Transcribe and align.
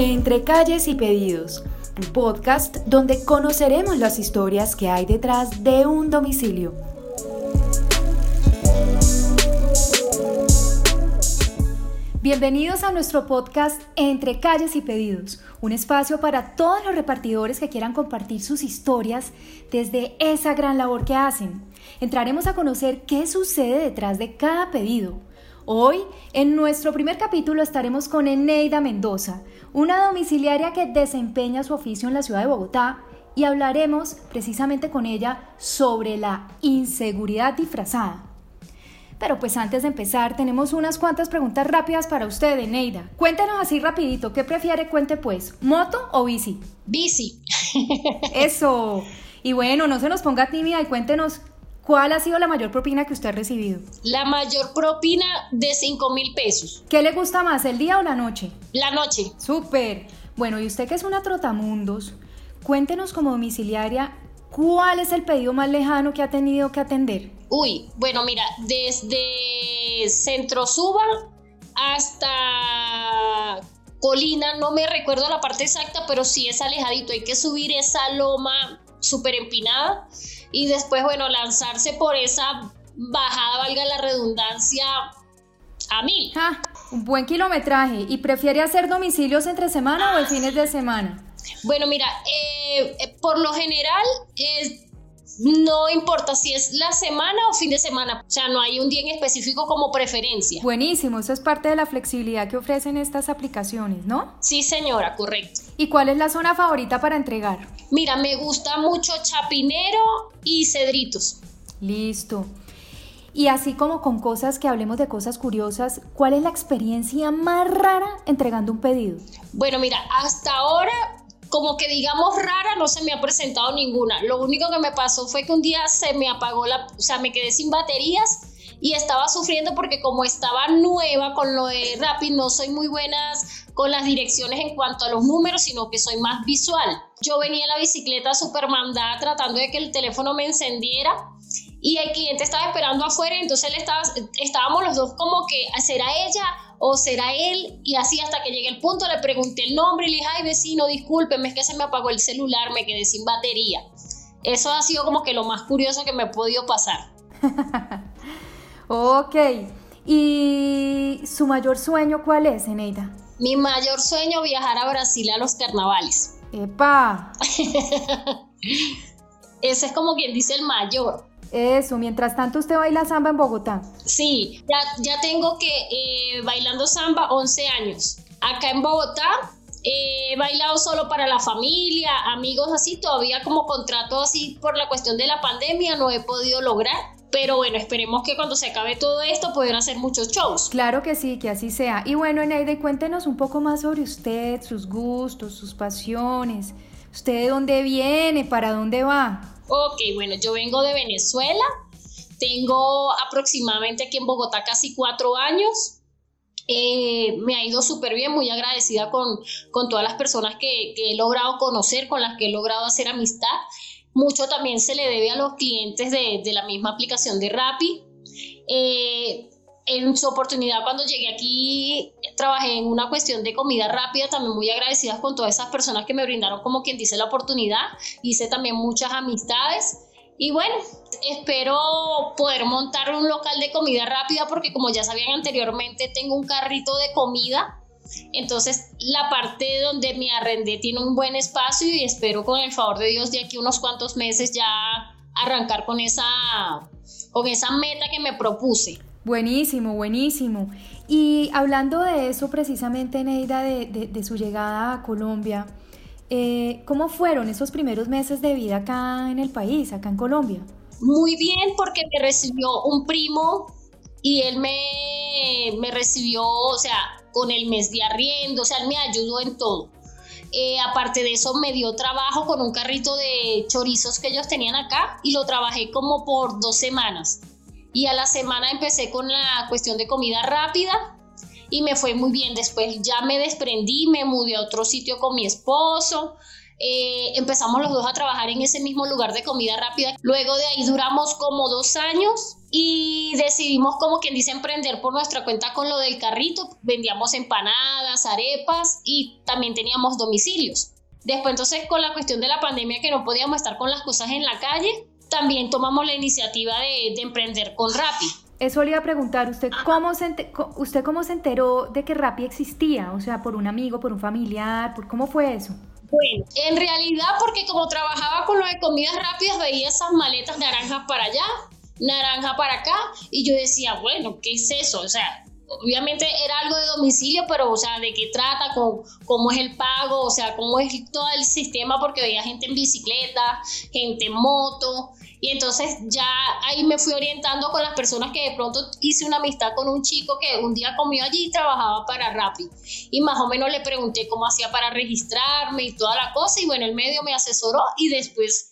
Entre 0.00 0.44
calles 0.44 0.86
y 0.86 0.94
pedidos, 0.94 1.64
un 1.96 2.12
podcast 2.12 2.76
donde 2.86 3.24
conoceremos 3.24 3.98
las 3.98 4.20
historias 4.20 4.76
que 4.76 4.88
hay 4.88 5.06
detrás 5.06 5.64
de 5.64 5.86
un 5.86 6.08
domicilio. 6.08 6.72
Bienvenidos 12.22 12.84
a 12.84 12.92
nuestro 12.92 13.26
podcast 13.26 13.82
Entre 13.96 14.38
calles 14.38 14.76
y 14.76 14.82
pedidos, 14.82 15.40
un 15.60 15.72
espacio 15.72 16.20
para 16.20 16.54
todos 16.54 16.84
los 16.84 16.94
repartidores 16.94 17.58
que 17.58 17.68
quieran 17.68 17.92
compartir 17.92 18.40
sus 18.40 18.62
historias 18.62 19.32
desde 19.72 20.14
esa 20.20 20.54
gran 20.54 20.78
labor 20.78 21.04
que 21.04 21.16
hacen. 21.16 21.60
Entraremos 22.00 22.46
a 22.46 22.54
conocer 22.54 23.02
qué 23.02 23.26
sucede 23.26 23.80
detrás 23.80 24.16
de 24.18 24.36
cada 24.36 24.70
pedido. 24.70 25.18
Hoy, 25.70 25.98
en 26.32 26.56
nuestro 26.56 26.94
primer 26.94 27.18
capítulo, 27.18 27.62
estaremos 27.62 28.08
con 28.08 28.26
Eneida 28.26 28.80
Mendoza, 28.80 29.42
una 29.74 30.06
domiciliaria 30.06 30.72
que 30.72 30.86
desempeña 30.86 31.62
su 31.62 31.74
oficio 31.74 32.08
en 32.08 32.14
la 32.14 32.22
ciudad 32.22 32.40
de 32.40 32.46
Bogotá 32.46 33.00
y 33.34 33.44
hablaremos 33.44 34.14
precisamente 34.30 34.88
con 34.88 35.04
ella 35.04 35.50
sobre 35.58 36.16
la 36.16 36.48
inseguridad 36.62 37.52
disfrazada. 37.52 38.24
Pero 39.18 39.38
pues 39.38 39.58
antes 39.58 39.82
de 39.82 39.88
empezar, 39.88 40.38
tenemos 40.38 40.72
unas 40.72 40.96
cuantas 40.96 41.28
preguntas 41.28 41.66
rápidas 41.66 42.06
para 42.06 42.24
usted, 42.24 42.58
Eneida. 42.58 43.10
Cuéntenos 43.18 43.60
así 43.60 43.78
rapidito, 43.78 44.32
¿qué 44.32 44.44
prefiere? 44.44 44.88
Cuente 44.88 45.18
pues, 45.18 45.54
¿moto 45.60 46.08
o 46.12 46.24
bici? 46.24 46.58
Bici. 46.86 47.42
Eso. 48.32 49.04
Y 49.42 49.52
bueno, 49.52 49.86
no 49.86 50.00
se 50.00 50.08
nos 50.08 50.22
ponga 50.22 50.48
tímida 50.48 50.80
y 50.80 50.86
cuéntenos 50.86 51.42
¿Cuál 51.88 52.12
ha 52.12 52.20
sido 52.20 52.38
la 52.38 52.46
mayor 52.46 52.70
propina 52.70 53.06
que 53.06 53.14
usted 53.14 53.30
ha 53.30 53.32
recibido? 53.32 53.80
La 54.02 54.26
mayor 54.26 54.74
propina 54.74 55.24
de 55.52 55.72
5 55.72 56.10
mil 56.10 56.34
pesos. 56.34 56.84
¿Qué 56.86 57.00
le 57.00 57.12
gusta 57.12 57.42
más, 57.42 57.64
el 57.64 57.78
día 57.78 57.98
o 57.98 58.02
la 58.02 58.14
noche? 58.14 58.50
La 58.74 58.90
noche. 58.90 59.32
Súper. 59.38 60.06
Bueno, 60.36 60.60
y 60.60 60.66
usted 60.66 60.86
que 60.86 60.94
es 60.94 61.02
una 61.02 61.22
trotamundos, 61.22 62.12
cuéntenos 62.62 63.14
como 63.14 63.30
domiciliaria, 63.30 64.18
¿cuál 64.50 64.98
es 64.98 65.12
el 65.12 65.24
pedido 65.24 65.54
más 65.54 65.70
lejano 65.70 66.12
que 66.12 66.22
ha 66.22 66.28
tenido 66.28 66.70
que 66.72 66.80
atender? 66.80 67.30
Uy, 67.48 67.88
bueno, 67.96 68.22
mira, 68.22 68.44
desde 68.66 70.10
Centro 70.10 70.66
Suba 70.66 71.06
hasta 71.74 73.60
Colina, 73.98 74.56
no 74.58 74.72
me 74.72 74.86
recuerdo 74.86 75.26
la 75.30 75.40
parte 75.40 75.64
exacta, 75.64 76.04
pero 76.06 76.22
sí 76.22 76.48
es 76.48 76.60
alejadito, 76.60 77.14
hay 77.14 77.24
que 77.24 77.34
subir 77.34 77.72
esa 77.72 78.10
loma 78.10 78.82
súper 79.00 79.34
empinada 79.36 80.06
y 80.52 80.68
después, 80.68 81.02
bueno, 81.02 81.28
lanzarse 81.28 81.94
por 81.94 82.16
esa 82.16 82.70
bajada, 82.96 83.58
valga 83.58 83.84
la 83.84 83.98
redundancia, 83.98 84.84
a 85.90 86.02
mil. 86.02 86.32
Ah, 86.36 86.60
un 86.92 87.04
buen 87.04 87.26
kilometraje. 87.26 88.06
¿Y 88.08 88.18
prefiere 88.18 88.62
hacer 88.62 88.88
domicilios 88.88 89.46
entre 89.46 89.68
semana 89.68 90.14
o 90.14 90.18
el 90.18 90.26
fines 90.26 90.54
de 90.54 90.66
semana? 90.66 91.24
Bueno, 91.64 91.86
mira, 91.86 92.06
eh, 92.26 92.96
eh, 92.98 93.16
por 93.20 93.38
lo 93.38 93.52
general 93.52 94.04
no 95.38 95.88
importa 95.88 96.34
si 96.34 96.52
es 96.52 96.72
la 96.72 96.92
semana 96.92 97.38
o 97.50 97.54
fin 97.54 97.70
de 97.70 97.78
semana, 97.78 98.24
o 98.26 98.30
sea, 98.30 98.48
no 98.48 98.60
hay 98.60 98.80
un 98.80 98.88
día 98.88 99.02
en 99.02 99.08
específico 99.08 99.66
como 99.66 99.92
preferencia. 99.92 100.62
Buenísimo, 100.62 101.18
eso 101.18 101.32
es 101.32 101.40
parte 101.40 101.68
de 101.68 101.76
la 101.76 101.86
flexibilidad 101.86 102.48
que 102.48 102.56
ofrecen 102.56 102.96
estas 102.96 103.28
aplicaciones, 103.28 104.04
¿no? 104.04 104.34
Sí, 104.40 104.62
señora, 104.62 105.14
correcto. 105.16 105.60
¿Y 105.76 105.88
cuál 105.88 106.08
es 106.08 106.16
la 106.16 106.28
zona 106.28 106.54
favorita 106.54 107.00
para 107.00 107.16
entregar? 107.16 107.68
Mira, 107.90 108.16
me 108.16 108.36
gusta 108.36 108.78
mucho 108.78 109.12
Chapinero 109.22 110.32
y 110.42 110.66
Cedritos. 110.66 111.40
Listo. 111.80 112.46
Y 113.32 113.46
así 113.46 113.74
como 113.74 114.00
con 114.00 114.18
cosas 114.18 114.58
que 114.58 114.66
hablemos 114.66 114.98
de 114.98 115.06
cosas 115.06 115.38
curiosas, 115.38 116.00
¿cuál 116.14 116.32
es 116.32 116.42
la 116.42 116.48
experiencia 116.48 117.30
más 117.30 117.70
rara 117.70 118.08
entregando 118.26 118.72
un 118.72 118.80
pedido? 118.80 119.18
Bueno, 119.52 119.78
mira, 119.78 119.98
hasta 120.10 120.52
ahora 120.52 120.90
como 121.50 121.76
que 121.76 121.88
digamos 121.88 122.36
rara, 122.36 122.76
no 122.76 122.88
se 122.88 123.02
me 123.02 123.12
ha 123.12 123.20
presentado 123.20 123.72
ninguna. 123.72 124.22
Lo 124.22 124.42
único 124.42 124.70
que 124.70 124.78
me 124.78 124.92
pasó 124.92 125.26
fue 125.26 125.44
que 125.44 125.52
un 125.52 125.62
día 125.62 125.86
se 125.88 126.14
me 126.14 126.28
apagó 126.28 126.66
la, 126.66 126.86
o 126.86 127.00
sea, 127.00 127.18
me 127.18 127.32
quedé 127.32 127.50
sin 127.50 127.70
baterías 127.70 128.48
y 128.80 128.94
estaba 128.94 129.28
sufriendo 129.28 129.74
porque 129.74 130.00
como 130.00 130.24
estaba 130.24 130.68
nueva 130.68 131.34
con 131.34 131.54
lo 131.54 131.66
de 131.66 131.96
Rapid, 131.98 132.34
no 132.34 132.48
soy 132.50 132.68
muy 132.68 132.86
buenas 132.88 133.66
con 133.74 133.90
las 133.90 134.04
direcciones 134.04 134.60
en 134.60 134.74
cuanto 134.74 135.04
a 135.04 135.10
los 135.10 135.24
números, 135.24 135.62
sino 135.62 135.90
que 135.90 135.98
soy 135.98 136.16
más 136.18 136.44
visual. 136.44 137.02
Yo 137.22 137.38
venía 137.38 137.64
en 137.64 137.70
la 137.70 137.78
bicicleta 137.78 138.34
super 138.34 138.68
mandada 138.68 139.18
tratando 139.18 139.58
de 139.58 139.70
que 139.70 139.78
el 139.78 139.92
teléfono 139.92 140.34
me 140.34 140.46
encendiera 140.46 141.10
y 141.80 141.96
el 141.96 142.12
cliente 142.12 142.44
estaba 142.44 142.66
esperando 142.66 143.04
afuera, 143.04 143.36
entonces 143.40 143.70
él 143.70 143.76
estaba, 143.78 144.02
estábamos 144.40 144.84
los 144.84 144.96
dos 144.96 145.14
como 145.16 145.46
que, 145.46 145.68
¿será 145.80 146.06
ella 146.26 146.42
o 146.78 146.96
será 146.96 147.32
él? 147.32 147.80
Y 147.84 147.96
así 147.96 148.20
hasta 148.20 148.42
que 148.42 148.50
llegué 148.50 148.68
el 148.68 148.80
punto 148.80 149.06
le 149.08 149.20
pregunté 149.20 149.64
el 149.64 149.74
nombre 149.74 150.06
y 150.06 150.10
le 150.10 150.16
dije, 150.16 150.28
ay 150.36 150.44
vecino, 150.44 150.86
discúlpeme, 150.86 151.48
es 151.48 151.54
que 151.54 151.64
se 151.64 151.76
me 151.76 151.84
apagó 151.84 152.10
el 152.10 152.20
celular, 152.20 152.72
me 152.72 152.86
quedé 152.86 153.04
sin 153.04 153.24
batería. 153.24 153.80
Eso 154.44 154.70
ha 154.72 154.82
sido 154.82 155.04
como 155.04 155.22
que 155.22 155.34
lo 155.34 155.44
más 155.44 155.62
curioso 155.62 156.04
que 156.04 156.12
me 156.12 156.24
ha 156.24 156.30
podido 156.30 156.64
pasar. 156.66 157.10
ok, 158.88 159.36
¿y 160.06 161.20
su 161.26 161.46
mayor 161.46 161.78
sueño 161.78 162.22
cuál 162.24 162.46
es, 162.46 162.66
Eneida? 162.68 163.12
Mi 163.38 163.56
mayor 163.56 164.00
sueño 164.00 164.42
viajar 164.42 164.78
a 164.78 164.88
Brasil 164.90 165.28
a 165.30 165.38
los 165.38 165.54
carnavales. 165.54 166.38
¡Epa! 166.52 167.32
Ese 169.62 169.86
es 169.86 169.92
como 169.92 170.14
quien 170.14 170.32
dice 170.32 170.54
el 170.54 170.62
mayor. 170.62 171.27
Eso, 171.52 171.98
mientras 171.98 172.36
tanto 172.36 172.58
usted 172.58 172.76
baila 172.76 173.04
samba 173.04 173.30
en 173.30 173.36
Bogotá. 173.36 173.82
Sí, 174.04 174.62
ya, 174.68 175.02
ya 175.02 175.20
tengo 175.20 175.58
que 175.58 175.66
eh, 175.68 176.42
bailando 176.42 176.86
samba 176.86 177.28
11 177.30 177.68
años. 177.68 178.18
Acá 178.40 178.70
en 178.70 178.82
Bogotá 178.82 179.52
he 179.82 180.36
bailado 180.36 180.76
solo 180.78 181.08
para 181.08 181.26
la 181.26 181.38
familia, 181.38 182.10
amigos 182.32 182.68
así, 182.74 183.00
todavía 183.00 183.42
como 183.42 183.66
contrato 183.66 184.20
así 184.20 184.58
por 184.60 184.76
la 184.76 184.88
cuestión 184.88 185.16
de 185.16 185.26
la 185.26 185.40
pandemia 185.40 185.96
no 185.96 186.10
he 186.10 186.20
podido 186.20 186.60
lograr. 186.60 187.17
Pero 187.30 187.56
bueno, 187.56 187.76
esperemos 187.76 188.22
que 188.24 188.36
cuando 188.36 188.56
se 188.56 188.70
acabe 188.70 188.96
todo 188.96 189.20
esto 189.22 189.52
puedan 189.52 189.76
hacer 189.76 189.98
muchos 189.98 190.28
shows. 190.28 190.68
Claro 190.70 191.02
que 191.02 191.14
sí, 191.14 191.38
que 191.38 191.50
así 191.50 191.70
sea. 191.70 192.02
Y 192.06 192.14
bueno, 192.14 192.42
Eneide, 192.42 192.78
cuéntenos 192.78 193.26
un 193.26 193.36
poco 193.36 193.60
más 193.60 193.82
sobre 193.82 194.02
usted, 194.02 194.62
sus 194.62 194.88
gustos, 194.88 195.54
sus 195.54 195.74
pasiones. 195.74 196.74
¿Usted 197.12 197.34
de 197.34 197.48
dónde 197.48 197.82
viene? 197.82 198.44
¿Para 198.44 198.72
dónde 198.72 199.02
va? 199.04 199.56
Ok, 199.68 200.00
bueno, 200.14 200.34
yo 200.42 200.52
vengo 200.52 200.80
de 200.82 200.94
Venezuela, 200.94 201.64
tengo 202.38 203.12
aproximadamente 203.26 204.04
aquí 204.04 204.16
en 204.16 204.26
Bogotá 204.26 204.64
casi 204.64 204.94
cuatro 204.94 205.36
años. 205.36 205.98
Eh, 206.66 207.36
me 207.38 207.56
ha 207.56 207.64
ido 207.64 207.80
súper 207.82 208.14
bien, 208.14 208.32
muy 208.32 208.50
agradecida 208.50 209.10
con, 209.10 209.38
con 209.70 209.88
todas 209.88 210.04
las 210.04 210.14
personas 210.14 210.56
que, 210.60 210.94
he 210.96 211.16
logrado 211.16 211.56
conocer, 211.58 212.08
con 212.08 212.20
las 212.20 212.36
que 212.38 212.46
he 212.46 212.50
logrado 212.50 212.84
hacer 212.84 213.08
amistad. 213.08 213.48
Mucho 214.18 214.48
también 214.48 214.80
se 214.80 214.96
le 214.96 215.08
debe 215.08 215.30
a 215.30 215.36
los 215.36 215.54
clientes 215.54 216.10
de, 216.10 216.42
la 216.52 216.66
misma 216.66 216.90
aplicación 216.90 217.38
de 217.38 217.50
Rappi. 217.50 218.02
Eh, 218.66 219.48
en 219.86 220.16
su 220.16 220.26
oportunidad 220.26 220.82
cuando 220.82 221.04
llegué 221.06 221.32
aquí 221.32 222.12
trabajé 222.36 222.78
en 222.78 222.86
una 222.88 223.08
cuestión 223.08 223.44
de 223.44 223.54
comida 223.54 223.86
rápida, 223.86 224.28
también 224.28 224.56
muy 224.56 224.68
agradecida 224.70 225.20
con 225.20 225.36
todas 225.36 225.54
esas 225.54 225.68
personas 225.68 226.04
que 226.04 226.14
me 226.14 226.24
brindaron 226.24 226.62
como 226.64 226.82
quien 226.82 226.98
dice 226.98 227.16
la 227.16 227.26
oportunidad, 227.26 227.86
hice 228.22 228.48
también 228.48 228.74
muchas 228.74 229.12
amistades 229.12 230.00
y 230.36 230.50
bueno, 230.50 230.74
espero 231.30 231.78
poder 232.36 232.64
montar 232.64 233.14
un 233.14 233.28
local 233.28 233.60
de 233.60 233.70
comida 233.70 234.04
rápida 234.04 234.46
porque 234.48 234.72
como 234.72 234.90
ya 234.90 235.04
sabían 235.04 235.30
anteriormente 235.34 236.10
tengo 236.12 236.34
un 236.34 236.44
carrito 236.44 236.96
de 236.96 237.12
comida, 237.14 237.77
entonces 238.32 238.92
la 239.00 239.28
parte 239.30 239.80
donde 239.82 240.14
me 240.14 240.30
arrendé 240.30 240.78
tiene 240.78 241.00
un 241.00 241.14
buen 241.14 241.36
espacio 241.36 241.88
y 241.88 242.04
espero 242.04 242.44
con 242.44 242.60
el 242.60 242.72
favor 242.72 242.98
de 242.98 243.08
Dios 243.08 243.30
de 243.30 243.44
aquí 243.44 243.56
unos 243.58 243.80
cuantos 243.80 244.16
meses 244.16 244.52
ya 244.52 244.64
arrancar 245.34 245.84
con 245.84 246.00
esa, 246.00 246.24
con 247.32 247.46
esa 247.46 247.70
meta 247.76 248.06
que 248.10 248.20
me 248.20 248.32
propuse. 248.34 248.98
Buenísimo, 249.24 249.94
buenísimo. 249.94 250.70
Y 251.06 251.50
hablando 251.52 252.02
de 252.02 252.28
eso 252.28 252.50
precisamente, 252.50 253.24
Neida, 253.24 253.62
de, 253.62 253.86
de, 253.86 254.24
su 254.24 254.36
llegada 254.36 254.92
a 254.92 255.02
Colombia, 255.02 255.66
eh, 256.30 256.82
¿cómo 256.84 257.08
fueron 257.08 257.48
esos 257.48 257.70
primeros 257.70 258.08
meses 258.08 258.40
de 258.42 258.54
vida 258.54 258.76
acá 258.76 259.30
en 259.30 259.38
el 259.38 259.50
país, 259.50 259.92
acá 259.92 260.08
en 260.08 260.16
Colombia? 260.16 260.60
Muy 261.00 261.36
bien, 261.36 261.74
porque 261.76 262.02
me 262.12 262.20
recibió 262.20 262.82
un 262.84 263.06
primo 263.06 263.72
y 264.22 264.42
él 264.42 264.58
me, 264.58 265.78
me 265.78 265.90
recibió, 265.90 266.42
o 266.42 266.76
sea, 266.76 267.17
con 267.32 267.50
el 267.50 267.66
mes 267.66 267.90
de 267.90 268.02
arriendo, 268.02 268.62
o 268.62 268.64
sea, 268.64 268.86
me 268.86 268.96
ayudó 268.96 269.40
en 269.40 269.56
todo. 269.56 269.90
Eh, 270.52 270.78
aparte 270.80 271.22
de 271.22 271.32
eso, 271.32 271.54
me 271.54 271.72
dio 271.72 271.94
trabajo 271.94 272.46
con 272.46 272.60
un 272.60 272.72
carrito 272.72 273.14
de 273.16 273.66
chorizos 273.68 274.18
que 274.18 274.28
ellos 274.28 274.48
tenían 274.48 274.74
acá 274.74 275.18
y 275.22 275.32
lo 275.32 275.44
trabajé 275.44 275.90
como 275.90 276.24
por 276.24 276.60
dos 276.60 276.76
semanas 276.76 277.40
y 277.92 278.06
a 278.06 278.12
la 278.12 278.26
semana 278.26 278.70
empecé 278.70 279.10
con 279.10 279.28
la 279.28 279.66
cuestión 279.68 279.96
de 279.98 280.06
comida 280.06 280.42
rápida 280.42 281.16
y 281.70 281.82
me 281.82 281.96
fue 281.96 282.14
muy 282.14 282.30
bien. 282.30 282.54
Después 282.54 283.00
ya 283.02 283.22
me 283.22 283.38
desprendí, 283.38 284.06
me 284.06 284.24
mudé 284.24 284.56
a 284.56 284.62
otro 284.62 284.84
sitio 284.84 285.18
con 285.18 285.34
mi 285.34 285.46
esposo. 285.46 286.36
Eh, 286.78 287.32
empezamos 287.34 287.80
los 287.80 287.90
dos 287.90 288.06
a 288.06 288.12
trabajar 288.12 288.50
en 288.50 288.62
ese 288.62 288.80
mismo 288.80 289.06
lugar 289.06 289.32
de 289.32 289.42
comida 289.42 289.76
rápida. 289.76 290.14
Luego 290.22 290.56
de 290.56 290.66
ahí 290.66 290.86
duramos 290.86 291.34
como 291.34 291.68
dos 291.68 291.96
años 291.96 292.56
y 292.70 293.34
decidimos 293.36 293.96
como 293.98 294.20
quien 294.20 294.34
dice 294.34 294.52
emprender 294.52 295.00
por 295.00 295.12
nuestra 295.12 295.44
cuenta 295.44 295.72
con 295.74 295.88
lo 295.88 295.98
del 295.98 296.18
carrito. 296.18 296.78
Vendíamos 296.82 297.34
empanadas, 297.34 298.26
arepas 298.26 299.00
y 299.04 299.40
también 299.44 299.74
teníamos 299.74 300.18
domicilios. 300.18 300.92
Después 301.24 301.52
entonces 301.52 301.86
con 301.88 302.00
la 302.00 302.12
cuestión 302.12 302.40
de 302.40 302.48
la 302.48 302.60
pandemia 302.60 303.00
que 303.00 303.10
no 303.10 303.24
podíamos 303.24 303.56
estar 303.56 303.76
con 303.76 303.90
las 303.90 304.02
cosas 304.02 304.30
en 304.30 304.44
la 304.44 304.58
calle, 304.60 305.08
también 305.28 305.70
tomamos 305.70 306.06
la 306.06 306.14
iniciativa 306.14 306.72
de, 306.78 307.20
emprender 307.20 307.74
con 307.74 307.92
Rappi. 307.92 308.26
Eso 308.60 308.82
le 308.82 308.90
iba 308.90 308.98
a 308.98 309.02
preguntar, 309.02 309.48
¿usted 309.50 309.70
cómo, 309.84 310.14
se 310.14 310.34
¿usted 310.76 311.04
cómo 311.04 311.22
se 311.22 311.32
enteró 311.32 311.86
de 311.86 312.04
que 312.04 312.14
Rappi 312.14 312.44
existía? 312.44 313.12
O 313.12 313.20
sea, 313.20 313.42
por 313.42 313.54
un 313.56 313.66
amigo, 313.66 314.00
por 314.00 314.12
un 314.12 314.18
familiar, 314.18 314.94
¿por 314.94 315.06
cómo 315.06 315.26
fue 315.26 315.54
eso? 315.54 315.74
Bueno, 316.10 316.46
en 316.54 316.76
realidad 316.76 317.34
porque 317.38 317.66
como 317.66 317.86
trabajaba 317.88 318.46
con 318.46 318.58
lo 318.58 318.66
de 318.66 318.78
comidas 318.78 319.14
rápidas, 319.14 319.58
veía 319.58 319.88
esas 319.88 320.12
maletas 320.12 320.58
naranjas 320.58 321.02
para 321.06 321.24
allá, 321.24 321.44
naranja 322.00 322.56
para 322.56 322.80
acá, 322.80 322.96
y 323.30 323.46
yo 323.46 323.54
decía, 323.54 323.94
bueno, 324.00 324.38
¿qué 324.40 324.52
es 324.52 324.70
eso? 324.70 325.00
O 325.00 325.08
sea, 325.08 325.44
obviamente 325.68 326.26
era 326.44 326.60
algo 326.60 326.76
de 326.76 326.86
domicilio, 326.96 327.44
pero, 327.48 327.70
o 327.70 327.76
sea, 327.76 327.98
de 328.00 328.12
qué 328.14 328.30
trata, 328.32 328.72
cómo, 328.74 329.04
cómo 329.26 329.50
es 329.50 329.58
el 329.58 329.76
pago, 329.76 330.22
o 330.22 330.30
sea, 330.30 330.56
cómo 330.56 330.78
es 330.78 331.10
todo 331.12 331.28
el 331.36 331.44
sistema, 331.44 331.98
porque 332.00 332.22
veía 332.22 332.42
gente 332.42 332.66
en 332.66 332.74
bicicleta, 332.74 333.60
gente 333.92 334.26
en 334.26 334.32
moto, 334.32 335.10
y 335.40 335.50
entonces 335.50 335.98
ya 336.08 336.26
ahí 336.64 336.84
me 336.84 336.98
fui 336.98 337.12
orientando 337.12 337.70
con 337.70 337.82
las 337.82 337.94
personas 337.94 338.32
que 338.32 338.50
de 338.50 338.56
pronto 338.56 338.80
hice 339.00 339.24
una 339.24 339.36
amistad 339.36 339.72
con 339.76 339.88
un 339.88 340.02
chico 340.02 340.36
que 340.40 340.64
un 340.64 340.74
día 340.74 340.94
comió 340.96 341.24
allí 341.24 341.46
y 341.46 341.50
trabajaba 341.50 342.04
para 342.06 342.32
Rappi. 342.32 342.64
Y 343.10 343.20
más 343.20 343.40
o 343.40 343.46
menos 343.46 343.70
le 343.70 343.80
pregunté 343.80 344.26
cómo 344.28 344.46
hacía 344.46 344.70
para 344.72 344.90
registrarme 344.90 345.84
y 345.84 345.96
toda 345.96 346.16
la 346.16 346.32
cosa. 346.32 346.60
Y 346.60 346.66
bueno, 346.66 346.84
el 346.86 346.94
medio 346.94 347.22
me 347.22 347.34
asesoró 347.34 347.80
y 347.96 348.08
después 348.08 348.70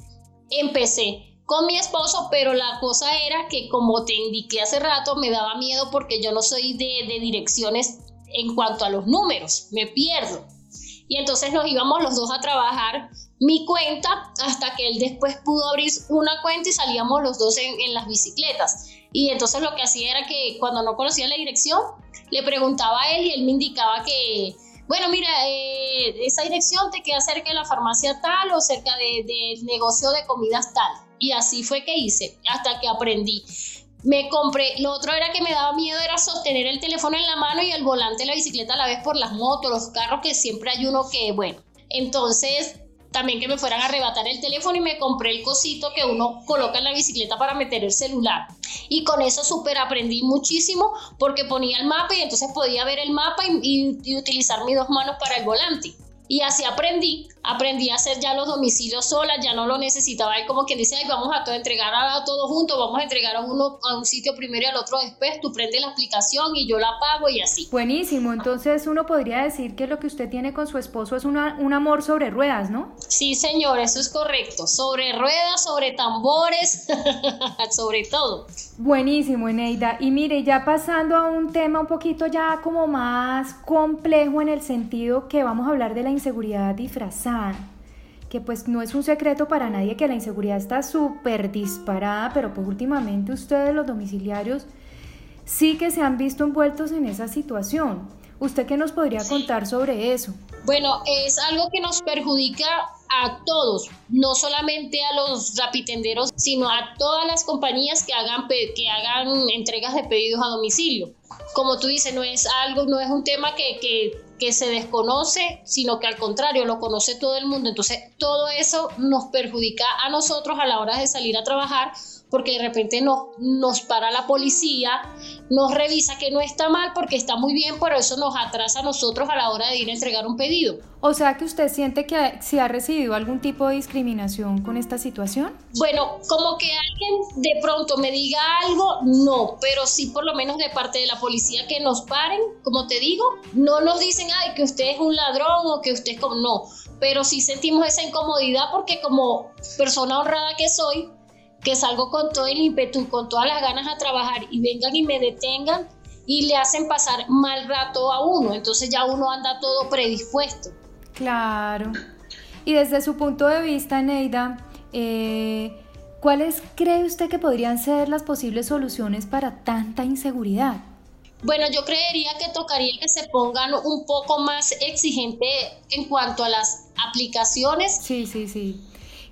empecé 0.51 1.37
con 1.45 1.67
mi 1.67 1.79
esposo, 1.79 2.27
pero 2.31 2.53
la 2.55 2.81
cosa 2.81 3.07
era 3.25 3.47
que 3.49 3.69
como 3.69 4.05
te 4.05 4.15
indiqué 4.15 4.61
hace 4.61 4.81
rato, 4.81 5.15
me 5.15 5.31
daba 5.31 5.57
miedo 5.57 5.91
porque 5.93 6.21
yo 6.21 6.33
no 6.33 6.43
soy 6.43 6.73
de, 6.73 7.07
de 7.07 7.21
direcciones 7.21 8.01
en 8.33 8.57
cuanto 8.57 8.85
a 8.85 8.91
los 8.91 9.07
números, 9.07 9.69
me 9.71 9.87
pierdo. 9.87 10.45
Y 11.09 11.19
entonces 11.19 11.53
nos 11.53 11.67
íbamos 11.67 12.03
los 12.03 12.17
dos 12.17 12.31
a 12.33 12.41
trabajar 12.41 13.11
mi 13.39 13.65
cuenta 13.67 14.33
hasta 14.43 14.75
que 14.77 14.89
él 14.89 14.99
después 14.99 15.37
pudo 15.45 15.69
abrir 15.71 15.93
una 16.09 16.41
cuenta 16.43 16.69
y 16.69 16.73
salíamos 16.73 17.23
los 17.23 17.39
dos 17.39 17.57
en, 17.59 17.95
las 17.95 18.07
bicicletas. 18.07 18.91
Y 19.13 19.31
entonces 19.31 19.61
lo 19.63 19.75
que 19.75 19.83
hacía 19.83 20.11
era 20.11 20.27
que 20.27 20.57
cuando 20.59 20.83
no 20.83 20.97
conocía 20.97 21.29
la 21.29 21.37
dirección, 21.37 21.81
le 22.31 22.43
preguntaba 22.43 23.03
a 23.03 23.11
él 23.17 23.27
y 23.27 23.33
él 23.35 23.45
me 23.45 23.53
indicaba 23.53 24.03
que, 24.05 24.57
bueno, 24.89 25.09
mira, 25.09 25.29
eh, 25.49 26.27
esa 26.27 26.43
dirección 26.43 26.91
te 26.91 27.03
queda 27.03 27.21
cerca 27.21 27.49
de 27.49 27.55
la 27.55 27.65
farmacia 27.65 28.21
tal 28.21 28.53
o 28.53 28.61
cerca 28.61 28.97
del 28.97 29.27
de 29.27 29.59
negocio 29.63 30.11
de 30.11 30.27
comidas 30.27 30.73
tal. 30.75 30.93
Y 31.19 31.33
así 31.33 31.63
fue 31.63 31.85
que 31.85 31.97
hice, 31.97 32.39
hasta 32.49 32.81
que 32.81 32.89
aprendí. 32.89 33.45
Me 34.07 34.29
compré, 34.29 34.79
lo 34.79 34.93
otro 34.93 35.13
era 35.13 35.33
que 35.33 35.43
me 35.43 35.51
daba 35.51 35.73
miedo 35.73 35.99
era 35.99 36.17
sostener 36.17 36.65
el 36.69 36.79
teléfono 36.79 37.17
en 37.17 37.27
la 37.27 37.35
mano 37.35 37.61
y 37.61 37.73
el 37.73 37.83
volante 37.83 38.23
de 38.23 38.27
la 38.27 38.37
bicicleta 38.37 38.75
a 38.75 38.77
la 38.77 38.87
vez 38.87 39.01
por 39.03 39.17
las 39.17 39.33
motos, 39.33 39.69
los 39.69 39.89
carros, 39.89 40.21
que 40.23 40.33
siempre 40.33 40.71
hay 40.71 40.87
uno 40.87 41.11
que, 41.11 41.33
bueno, 41.33 41.61
entonces 41.89 42.79
también 43.11 43.41
que 43.41 43.49
me 43.49 43.59
fueran 43.59 43.81
a 43.81 43.87
arrebatar 43.87 44.29
el 44.29 44.41
teléfono 44.41 44.77
y 44.77 44.81
me 44.81 44.99
compré 44.99 45.33
el 45.33 45.43
cosito 45.43 45.89
que 45.93 46.05
uno 46.05 46.45
coloca 46.47 46.79
en 46.79 46.85
la 46.85 46.93
bicicleta 46.93 47.37
para 47.37 47.55
meter 47.55 47.83
el 47.83 47.91
celular. 47.91 48.47
Y 48.89 49.03
con 49.03 49.23
eso 49.23 49.43
súper 49.43 49.77
aprendí 49.77 50.23
muchísimo 50.23 50.93
porque 51.19 51.45
ponía 51.45 51.79
el 51.79 51.89
mapa 51.89 52.15
y 52.15 52.21
entonces 52.21 52.49
podía 52.55 52.85
ver 52.85 53.01
el 53.01 53.11
mapa 53.11 53.43
y, 53.45 53.99
y 54.05 54.17
utilizar 54.17 54.65
mis 54.67 54.77
dos 54.77 54.89
manos 54.89 55.17
para 55.19 55.39
el 55.39 55.45
volante. 55.45 55.97
Y 56.29 56.41
así 56.41 56.65
aprendí, 56.65 57.29
aprendí 57.43 57.91
a 57.91 57.95
hacer 57.95 58.19
ya 58.21 58.35
los 58.35 58.47
domicilios 58.47 59.05
sola, 59.05 59.35
ya 59.41 59.55
no 59.55 59.67
lo 59.67 59.79
necesitaba 59.79 60.37
él 60.37 60.47
como 60.47 60.65
quien 60.65 60.79
dice, 60.79 60.97
Ay, 60.97 61.09
vamos 61.09 61.29
a 61.35 61.45
todo 61.45 61.55
entregar 61.55 61.93
a 61.95 62.25
todo 62.25 62.49
junto, 62.49 62.79
vamos 62.79 62.99
a 62.99 63.03
entregar 63.03 63.37
a 63.37 63.41
uno 63.41 63.79
a 63.89 63.99
un 63.99 64.05
sitio 64.05 64.35
primero 64.35 64.65
y 64.65 64.67
al 64.67 64.77
otro 64.77 64.99
después, 65.01 65.41
tú 65.41 65.53
prendes 65.53 65.81
la 65.81 65.89
aplicación 65.89 66.55
y 66.57 66.67
yo 66.69 66.79
la 66.79 66.91
pago 67.01 67.29
y 67.29 67.41
así. 67.41 67.69
Buenísimo, 67.71 68.33
entonces 68.33 68.87
uno 68.87 69.07
podría 69.07 69.43
decir 69.43 69.77
que 69.77 69.87
lo 69.87 69.99
que 69.99 70.07
usted 70.07 70.29
tiene 70.29 70.53
con 70.53 70.67
su 70.67 70.79
esposo 70.79 71.17
es 71.17 71.25
una, 71.25 71.57
un 71.61 71.73
amor 71.73 72.03
sobre 72.03 72.31
ruedas, 72.31 72.71
¿no? 72.71 72.95
Sí, 73.09 73.35
señor, 73.35 73.79
eso 73.79 74.01
es 74.01 74.09
correcto, 74.09 74.67
sobre 74.67 75.13
ruedas, 75.13 75.63
sobre 75.63 75.93
tambores, 75.93 76.87
sobre 77.71 78.05
todo. 78.05 78.47
Buenísimo, 78.79 79.49
Eneida. 79.49 79.97
Y 80.01 80.11
mire, 80.11 80.43
ya 80.43 80.65
pasando 80.65 81.17
a 81.17 81.29
un 81.29 81.53
tema 81.53 81.81
un 81.81 81.87
poquito 81.87 82.27
ya 82.27 82.61
como 82.63 82.87
más 82.87 83.55
complejo 83.65 84.43
en 84.43 84.49
el 84.49 84.63
sentido 84.63 85.29
que 85.29 85.45
vamos 85.45 85.67
a 85.67 85.71
hablar 85.71 85.95
de 85.95 86.03
la 86.03 86.11
inseguridad 86.17 86.75
disfrazada, 86.75 87.55
que 88.29 88.41
pues 88.41 88.69
no 88.69 88.83
es 88.83 88.95
un 88.95 89.03
secreto 89.03 89.49
para 89.49 89.71
nadie 89.71 89.97
que 89.97 90.09
la 90.09 90.15
inseguridad 90.15 90.57
está 90.57 90.83
súper 90.83 91.53
disparada, 91.53 92.31
pero 92.35 92.53
pues 92.53 92.67
últimamente 92.67 93.33
ustedes 93.33 93.75
los 93.75 93.87
domiciliarios 93.87 94.67
sí 95.45 95.79
que 95.79 95.91
se 95.91 96.03
han 96.03 96.19
visto 96.19 96.45
envueltos 96.45 96.93
en 96.93 97.07
esa 97.07 97.29
situación. 97.29 98.09
¿Usted 98.39 98.67
qué 98.67 98.77
nos 98.77 98.93
podría 98.93 99.27
contar 99.27 99.67
sobre 99.67 100.13
eso? 100.13 100.35
Bueno, 100.67 101.03
es 101.07 101.39
algo 101.39 101.71
que 101.73 101.81
nos 101.81 102.03
perjudica 102.03 102.67
a 103.09 103.43
todos, 103.47 103.89
no 104.09 104.35
solamente 104.35 104.99
a 105.05 105.15
los 105.15 105.57
rapitenderos, 105.57 106.31
sino 106.37 106.69
a 106.69 106.95
todas 106.99 107.27
las 107.27 107.45
compañías 107.45 108.05
que 108.05 108.13
hagan, 108.13 108.47
que 108.49 108.89
hagan 108.89 109.49
entregas 109.55 109.95
de 109.95 110.05
pedidos 110.05 110.41
a 110.45 110.49
domicilio. 110.49 111.15
Como 111.55 111.79
tú 111.79 111.87
dices, 111.87 112.13
no 112.15 112.23
es 112.23 112.47
algo, 112.65 112.85
no 112.85 113.01
es 113.01 113.09
un 113.09 113.25
tema 113.25 113.55
que, 113.55 113.79
que, 113.81 114.21
que 114.39 114.53
se 114.53 114.69
desconoce, 114.69 115.61
sino 115.65 115.99
que 115.99 116.07
al 116.07 116.17
contrario, 116.17 116.65
lo 116.65 116.79
conoce 116.79 117.17
todo 117.17 117.37
el 117.37 117.47
mundo. 117.47 117.69
Entonces, 117.69 117.99
todo 118.19 118.49
eso 118.49 118.91
nos 118.99 119.27
perjudica 119.27 119.85
a 120.05 120.11
nosotros 120.11 120.59
a 120.61 120.67
la 120.67 120.81
hora 120.81 120.99
de 120.99 121.07
salir 121.07 121.37
a 121.37 121.45
trabajar 121.45 121.93
porque 122.31 122.53
de 122.53 122.67
repente 122.67 123.01
nos, 123.01 123.39
nos 123.39 123.81
para 123.83 124.11
la 124.11 124.27
policía, 124.27 124.91
nos 125.51 125.73
revisa 125.73 126.19
que 126.19 126.31
no 126.31 126.41
está 126.41 126.69
mal 126.69 126.93
porque 126.95 127.17
está 127.17 127.37
muy 127.37 127.55
bien, 127.55 127.77
pero 127.81 127.97
eso 127.97 128.17
nos 128.17 128.35
atrasa 128.37 128.81
a 128.81 128.83
nosotros 128.83 129.29
a 129.31 129.37
la 129.37 129.51
hora 129.51 129.69
de 129.69 129.77
ir 129.77 129.89
a 129.89 129.93
entregar 129.93 130.27
un 130.27 130.37
pedido. 130.37 130.79
O 131.01 131.15
sea 131.15 131.37
que 131.37 131.45
usted 131.45 131.69
siente 131.69 132.07
que 132.07 132.39
si 132.41 132.59
ha 132.59 132.67
recibido 132.67 133.15
algún 133.15 133.41
tipo 133.41 133.69
de 133.69 133.77
discriminación 133.77 134.63
con 134.63 134.77
esta 134.77 134.99
situación? 134.99 135.57
Bueno, 135.79 136.19
como 136.29 136.59
que 136.59 136.67
alguien 136.73 137.43
de 137.43 137.61
pronto 137.63 137.97
me 137.99 138.11
diga 138.11 138.41
algo, 138.65 139.03
no, 139.05 139.57
pero 139.61 139.87
sí 139.87 140.07
por 140.07 140.25
lo 140.25 140.35
menos 140.35 140.57
de 140.57 140.69
parte 140.71 140.99
de 140.99 141.07
la 141.07 141.21
policía 141.21 141.67
que 141.69 141.81
nos 141.81 142.03
paren, 142.03 142.41
como 142.65 142.87
te 142.87 142.99
digo, 142.99 143.25
no 143.53 143.81
nos 143.83 144.01
dicen, 144.01 144.27
ay, 144.43 144.55
que 144.55 144.65
usted 144.65 144.95
es 144.95 144.99
un 144.99 145.15
ladrón 145.15 145.67
o 145.67 145.81
que 145.81 145.93
usted 145.93 146.13
es 146.13 146.21
como, 146.21 146.35
no, 146.35 146.65
pero 146.99 147.25
sí 147.25 147.41
sentimos 147.41 147.87
esa 147.87 148.03
incomodidad 148.03 148.65
porque 148.73 149.01
como 149.01 149.53
persona 149.77 150.21
honrada 150.21 150.57
que 150.57 150.69
soy, 150.69 151.09
que 151.63 151.75
salgo 151.75 152.11
con 152.11 152.33
todo 152.33 152.47
el 152.47 152.59
ímpetu, 152.59 153.09
con 153.09 153.29
todas 153.29 153.47
las 153.47 153.61
ganas 153.61 153.87
a 153.89 153.99
trabajar 153.99 154.47
y 154.51 154.61
vengan 154.61 154.95
y 154.95 155.03
me 155.03 155.19
detengan 155.19 155.89
y 156.27 156.47
le 156.47 156.57
hacen 156.57 156.89
pasar 156.89 157.29
mal 157.29 157.69
rato 157.69 158.13
a 158.13 158.27
uno. 158.27 158.55
Entonces 158.55 158.91
ya 158.91 159.05
uno 159.05 159.31
anda 159.31 159.59
todo 159.61 159.89
predispuesto. 159.89 160.71
Claro. 161.15 161.93
Y 162.65 162.75
desde 162.75 163.01
su 163.01 163.17
punto 163.17 163.47
de 163.47 163.63
vista, 163.63 164.03
Neida, 164.03 164.59
eh, 164.93 165.81
¿cuáles 166.21 166.63
cree 166.75 167.05
usted 167.05 167.29
que 167.29 167.39
podrían 167.39 167.79
ser 167.79 168.09
las 168.09 168.23
posibles 168.23 168.67
soluciones 168.67 169.27
para 169.27 169.63
tanta 169.65 170.05
inseguridad? 170.05 170.77
Bueno, 171.43 171.67
yo 171.71 171.85
creería 171.85 172.31
que 172.39 172.49
tocaría 172.53 172.99
que 173.01 173.09
se 173.09 173.29
pongan 173.29 173.73
un 173.75 174.05
poco 174.07 174.41
más 174.41 174.73
exigente 174.81 175.47
en 175.91 176.09
cuanto 176.09 176.43
a 176.43 176.49
las 176.49 176.89
aplicaciones. 177.09 177.99
Sí, 178.03 178.27
sí, 178.27 178.49
sí. 178.49 178.81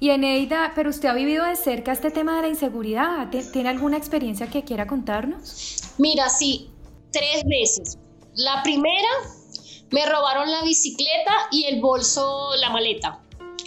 Y 0.01 0.11
Eneida, 0.11 0.73
pero 0.75 0.91
usted 0.91 1.09
ha 1.09 1.15
vivido 1.15 1.45
de 1.45 1.57
cerca 1.57 1.93
este 1.93 2.11
tema 2.11 2.37
de 2.37 2.43
la 2.43 2.49
inseguridad. 2.49 3.29
¿Tiene 3.53 3.69
alguna 3.69 3.97
experiencia 3.97 4.49
que 4.49 4.65
quiera 4.65 4.87
contarnos? 4.87 5.95
Mira, 5.99 6.29
sí, 6.29 6.71
tres 7.13 7.45
veces. 7.45 7.99
La 8.35 8.63
primera, 8.63 9.09
me 9.91 10.05
robaron 10.07 10.51
la 10.51 10.63
bicicleta 10.63 11.33
y 11.53 11.67
el 11.67 11.81
bolso, 11.81 12.51
la 12.57 12.71
maleta. 12.71 13.21